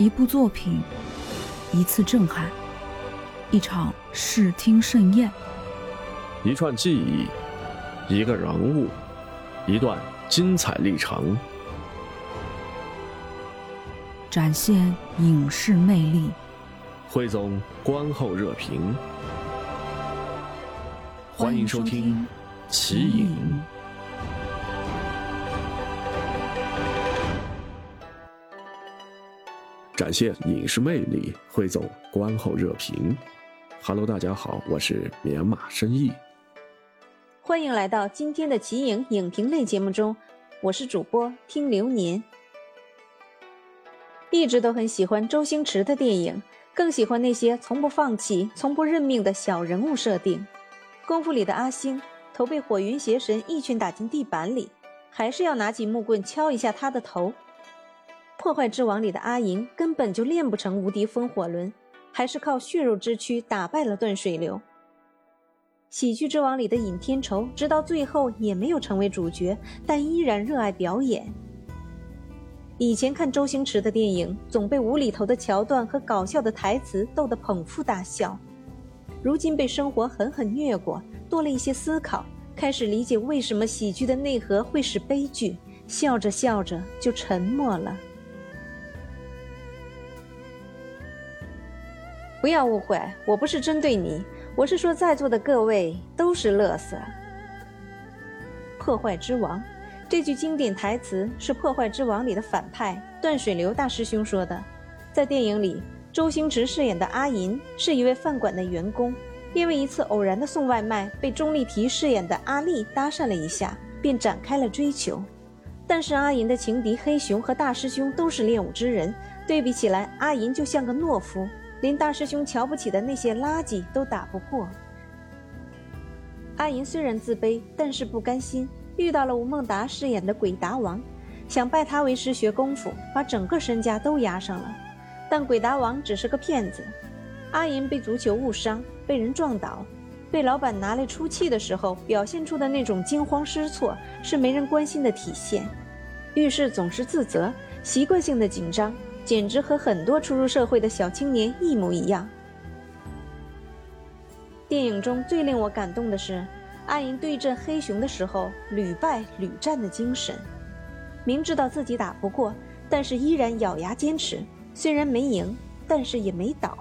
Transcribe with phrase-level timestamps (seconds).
[0.00, 0.80] 一部作品，
[1.74, 2.50] 一次震撼，
[3.50, 5.30] 一场视听盛宴，
[6.42, 7.26] 一串记忆，
[8.08, 8.88] 一个人物，
[9.66, 11.36] 一段精彩历程，
[14.30, 16.30] 展现影视魅力，
[17.10, 18.96] 汇总观后热评。
[21.36, 22.26] 欢迎收听
[22.72, 23.36] 《奇影》。
[30.00, 33.14] 展现影视魅力，汇总观后热评。
[33.82, 36.10] Hello，大家好，我是棉马生意。
[37.42, 40.16] 欢迎来到今天的奇影影评类节目中，
[40.62, 42.24] 我是主播听流年。
[44.30, 46.42] 一直都很喜欢周星驰的电影，
[46.72, 50.46] 更喜欢那些从不放弃、从不认命的小人物设定。
[51.06, 52.00] 功夫里的阿星，
[52.32, 54.70] 头被火云邪神一拳打进地板里，
[55.10, 57.34] 还是要拿起木棍敲一下他的头。
[58.42, 61.70] 破坏之王里的阿银根本就练不成无敌风火轮，
[62.10, 64.58] 还是靠血肉之躯打败了断水流。
[65.90, 71.30] 喜剧之王里的尹天仇直到最后也没有成为主角，但依然热爱表演。
[72.78, 78.38] 以前看周星驰的电影，总被无厘头的桥段和搞笑的台词逗得捧腹大笑，
[79.22, 82.24] 如今被生活狠狠虐过，多了一些思考，
[82.56, 87.94] 开始理解为什么喜剧的内核会是悲剧，笑着笑着就沉默了。
[92.40, 94.24] 不要误会，我不是针对你，
[94.56, 96.96] 我是说在座的各位都是乐色。
[98.78, 99.62] 破坏之王，
[100.08, 104.58] 这句经典台词是《破坏之王》里的反派断水流大师兄说的。
[105.12, 105.82] 在电影里，
[106.12, 109.14] 周星驰饰演的阿银是一位饭馆的员工，
[109.52, 115.22] 因为一次偶然的送外卖，被钟丽缇饰演的阿丽搭讪了一下，便展开了追求。
[115.86, 119.12] 但是阿银的情敌黑熊和大师兄都是练武之人，
[119.46, 121.46] 对比起来，阿银就像个懦夫。
[121.80, 124.68] 连大师兄瞧不起的那些垃圾都打不过。
[126.56, 131.00] 阿银虽然自卑，但是不甘心，遇到了吴孟达饰演的鬼达王，
[131.48, 134.76] 想拜他为师学功夫，把整个身家都押上了。
[135.30, 136.84] 但鬼达王只是个骗子。
[137.52, 139.84] 阿银被足球误伤，被人撞倒，
[140.30, 145.64] 被老板拿来出气的时候，表现出的那种惊慌失措，是没人关心的体现。
[146.34, 147.50] 遇事总是自责，
[147.82, 148.94] 习惯性的紧张。
[149.30, 152.28] 简直和很多初入社会的小青年一模一样。
[154.68, 156.44] 电影中最令我感动的是，
[156.86, 160.34] 阿银对阵黑熊的时候屡败屡战的精神，
[161.24, 162.52] 明知道自己打不过，
[162.88, 164.40] 但是依然咬牙坚持。
[164.74, 166.76] 虽然没赢，但是也没倒。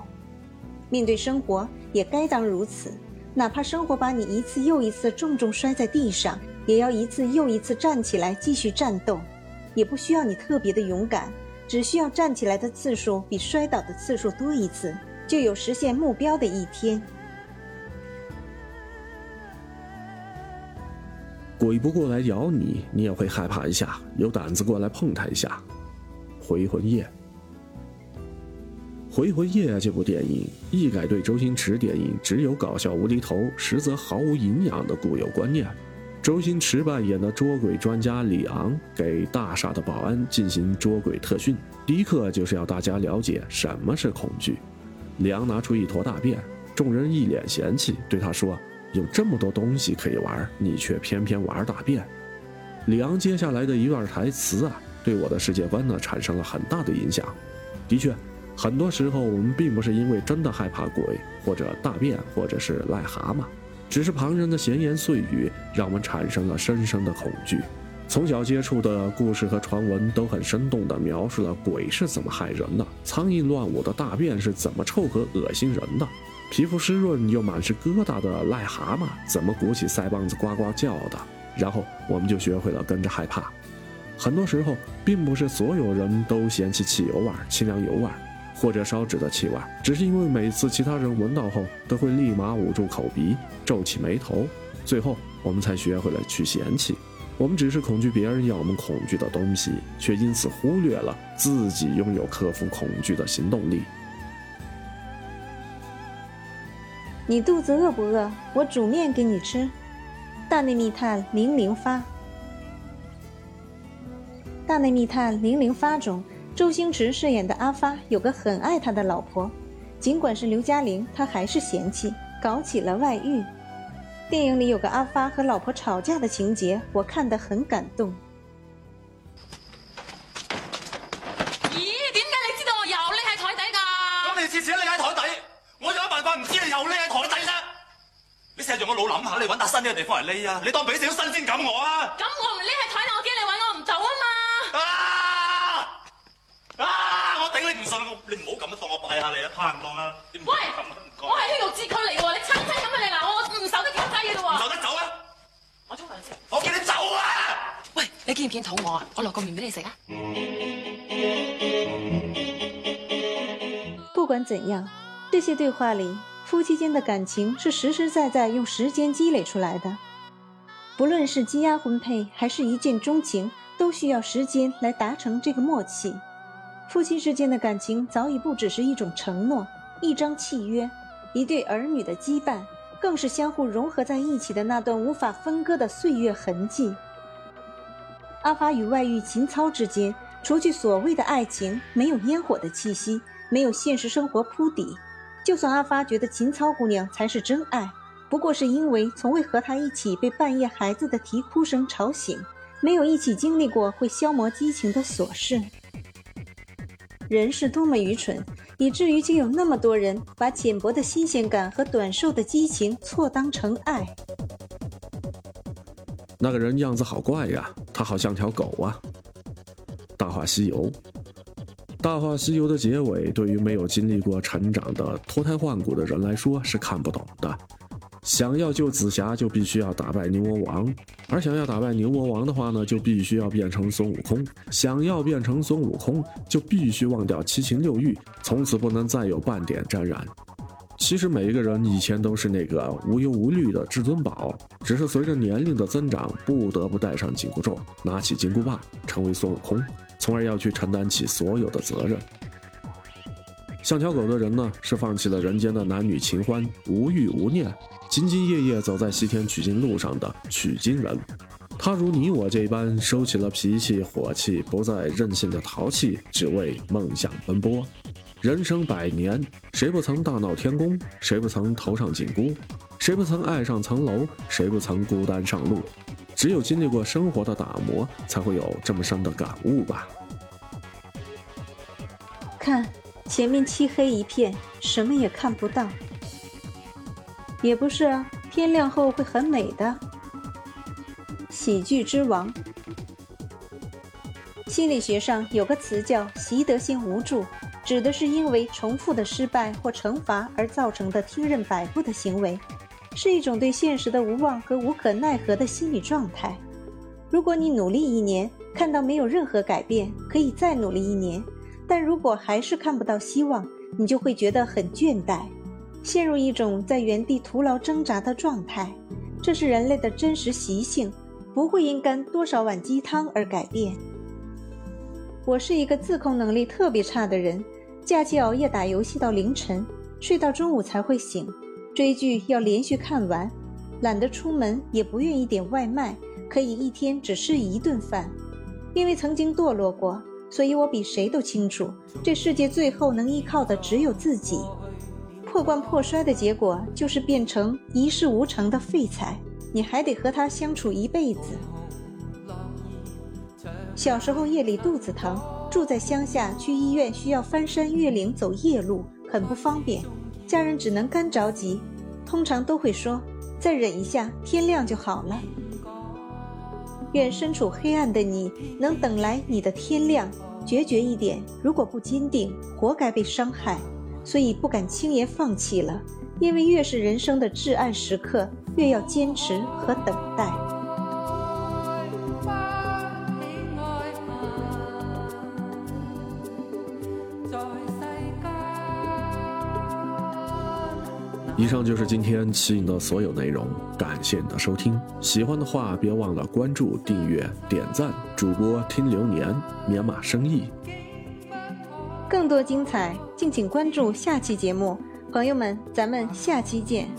[0.89, 2.91] 面对生活也该当如此，
[3.35, 9.19] 哪怕生活把你一次又一次重重摔在地上，也要一次又一次站起来继续战斗。
[9.75, 11.31] 也不需要你特别的勇敢。
[11.69, 14.91] 只需要站起来的次数比摔倒的次数多一次，
[15.27, 16.99] 就有实现目标的一天。
[21.59, 25.61] 鬼不过来咬你，你也会害怕一下；有胆子过来碰他一下。
[26.41, 27.07] 回魂夜，
[29.11, 35.67] 回魂夜这部电影一改对周星驰电影只有搞笑无厘头，实则毫无营养的固有观念。
[36.21, 44.57] 周星驰扮演的捉鬼专家李昂给大厦的保安进行捉鬼特训，第一课就是要大家了解什么是恐惧。
[45.19, 46.37] 李昂拿出一坨大便，
[46.75, 48.59] 众人一脸嫌弃，对他说
[48.91, 52.05] ：“有这么多东西可以玩，你却偏偏玩大便。”
[52.87, 57.25] 李昂接下来的一段台词啊，对我的世界观呢产生了很大的影响。
[57.87, 58.13] 的确，
[58.57, 63.45] 很多时候我们并不是因为真的害怕鬼，或者大便，或者是癞蛤蟆。
[63.89, 67.59] 只是旁人的闲言碎语，让我们产生了深深的恐惧。
[68.07, 76.07] 从小接触的故事和传闻都很生动地描述了鬼是怎么害人的，苍蝇乱舞的大便是怎么臭和恶心人的，
[76.51, 81.19] 皮肤湿润又满是疙瘩的癞蛤蟆怎么鼓起腮帮子呱呱叫的。
[81.57, 83.51] 然后我们就学会了跟着害怕。
[84.17, 84.75] 很多时候，
[85.05, 88.09] 并不是所有人都嫌弃汽油味、清凉油味。
[88.59, 94.45] 或者烧纸的气味，只是因为每次其他人闻到后都会立马捂住口鼻，皱起眉头，
[94.83, 96.95] 最后我们才学会了去嫌弃。
[97.37, 103.81] 我们只是恐惧别人要我们恐惧的东西，却因此忽略了自己拥有克服恐惧的行动力。
[107.25, 108.29] 你肚子饿不饿？
[108.53, 109.69] 我煮面给你吃。
[110.49, 112.01] 大内密探零零发，
[114.67, 116.21] 大内密探零零发中。
[116.59, 119.49] 周星驰饰演的阿发有个很爱他的老婆，
[119.97, 122.13] 尽管是刘嘉玲，他还是嫌弃，
[122.43, 123.41] 搞起了外遇。
[124.29, 128.13] 电影里有个阿发和老婆吵架的情节，我看得很感动。
[131.71, 131.79] 咦？
[132.11, 133.79] 点解你知道我又匿喺台底噶？
[134.27, 135.21] 咁你次次匿喺台底，
[135.79, 137.51] 我有办法唔知你又匿喺台底啫？
[138.57, 140.61] 你成日用个脑谂下，你搵笪新嘅地方嚟匿啊！
[140.65, 142.17] 你当俾少新鲜感我啊？
[142.17, 142.68] 咁我唔。
[149.09, 150.13] 好咁啊，你啊，怕唔當啊？
[150.33, 154.53] 喂，我係血肉之軀嚟嘅喎，你親親咁樣嚟鬧我，唔受得條仔嘅咯喎！
[154.55, 155.01] 唔受得走啊！
[155.87, 156.37] 我沖涼先。
[156.51, 157.81] 我叫你走啊！
[157.95, 159.07] 喂，你見唔見肚餓啊？
[159.15, 159.91] 我落個麵俾你食啊！
[164.13, 164.87] 不管怎样，
[165.31, 166.15] 这些对话里，
[166.45, 169.97] 夫妻间的感情是实实在在用时间积累出来的。
[170.97, 176.13] 不论是积压婚配，还是一见钟情，都需要时间来达成这个默契。
[176.89, 179.65] 夫妻之间的感情早已不只是一种承诺、
[180.01, 180.89] 一张契约、
[181.33, 182.59] 一对儿女的羁绊，
[182.99, 186.91] 更是相互融合在一起的那段无法分割的岁月痕迹。
[188.41, 193.21] 阿发与外遇秦操之间，除去所谓的爱情，没有烟火的气息。
[193.51, 194.95] 没有现实生活铺底，
[195.43, 197.89] 就算阿发觉得秦操姑娘才是真爱，
[198.29, 202.39] 不过是因为从未和她一起被半夜孩子的啼哭声吵醒，
[202.79, 205.59] 没有一起经历过会消磨激情的琐事。
[207.29, 208.43] 人是多么愚蠢，
[208.79, 214.03] 以至于竟有那么多人把浅薄的新鲜感和短寿的激情错当成爱。
[216.39, 218.99] 那个人样子好怪呀，他好像条狗啊。
[220.17, 220.89] 大话西游。
[222.01, 227.57] 《大话西游》的结尾，对于没有经历过成长的脱胎换骨的人来说是看不懂的。
[228.39, 230.87] 想要救紫霞，就必须要打败牛魔王；
[231.27, 234.41] 而想要打败牛魔王的话呢，就必须要变成孙悟空；
[234.71, 240.25] 想要变成孙悟空，就必须忘掉七情六欲，从此不能再有半点沾染。
[240.97, 249.83] 其实每一个人以前都是那个无忧无虑的至尊宝，只是随着年龄的增长，不得不戴上紧箍咒，拿起金箍棒，成为孙悟空。
[250.17, 252.17] 从而要去承担起所有的责任。
[253.81, 257.73] 像条狗的人呢，是放弃了人间的男女情欢，无欲无念，
[258.09, 261.17] 兢兢业业走在西天取经路上的取经人。
[261.77, 267.85] 他如你我这般，收起了脾气火气，不再任性的淘气，只为梦想奔波。
[268.41, 269.41] 人生百年，
[269.73, 270.99] 谁不曾大闹天宫？
[271.21, 272.53] 谁不曾头上紧箍？
[272.99, 274.27] 谁不曾爱上层楼？
[274.49, 275.81] 谁不曾孤单上路？
[276.35, 280.07] 只有经历过生活的打磨，才会有这么深的感悟吧。
[282.59, 282.85] 看，
[283.29, 285.87] 前面漆黑一片，什么也看不到。
[287.61, 289.95] 也不是啊，天亮后会很美的。
[291.49, 292.51] 喜剧之王，
[294.67, 297.45] 心理学上有个词叫习得性无助，
[297.85, 302.59] 指的是因为重复的失败或惩罚而造成的听任摆布的行为。
[303.15, 306.57] 是一种对现实的无望和无可奈何的心理状态。
[307.29, 311.41] 如果你努力一年，看到没有任何改变，可以再努力一年；
[311.89, 315.39] 但如果还是看不到希望，你就会觉得很倦怠，
[316.03, 318.93] 陷入一种在原地徒劳挣扎的状态。
[319.41, 321.11] 这是人类的真实习性，
[321.55, 323.95] 不会因干多少碗鸡汤而改变。
[325.45, 327.63] 我是一个自控能力特别差的人，
[328.05, 329.83] 假期熬夜打游戏到凌晨，
[330.19, 331.47] 睡到中午才会醒。
[331.95, 333.49] 追剧要连续看完，
[334.01, 336.15] 懒得出门，也不愿意点外卖，
[336.47, 338.29] 可以一天只吃一顿饭。
[338.93, 341.89] 因为曾经堕落过，所以我比谁都清楚，
[342.23, 344.59] 这世界最后能依靠的只有自己。
[345.45, 349.39] 破罐破摔的结果就是变成一事无成的废材，
[349.73, 351.41] 你还得和他相处一辈子。
[353.95, 355.39] 小时候夜里肚子疼，
[355.69, 360.03] 住在乡下，去医院需要翻山越岭走夜路，很不方便。
[360.47, 361.81] 家人只能干着急，
[362.25, 363.19] 通常都会说
[363.59, 365.39] ：“再忍一下，天亮就好了。”
[367.13, 370.29] 愿身处黑暗的你能等来你的天亮。
[370.65, 373.77] 决绝一点，如果不坚定，活该被伤害。
[374.23, 375.99] 所以不敢轻言放弃了，
[376.39, 380.78] 因为越是人生的至暗时刻，越要坚持和等待。
[391.59, 394.97] 以上就是今天吸引的所有内容，感谢你的收听。
[395.19, 398.13] 喜欢的话，别忘了关注、订阅、点赞。
[398.33, 399.53] 主播听流年，
[399.85, 400.69] 棉马生意。
[402.29, 404.97] 更多精彩，敬请关注下期节目。
[405.33, 407.09] 朋友们，咱们下期见。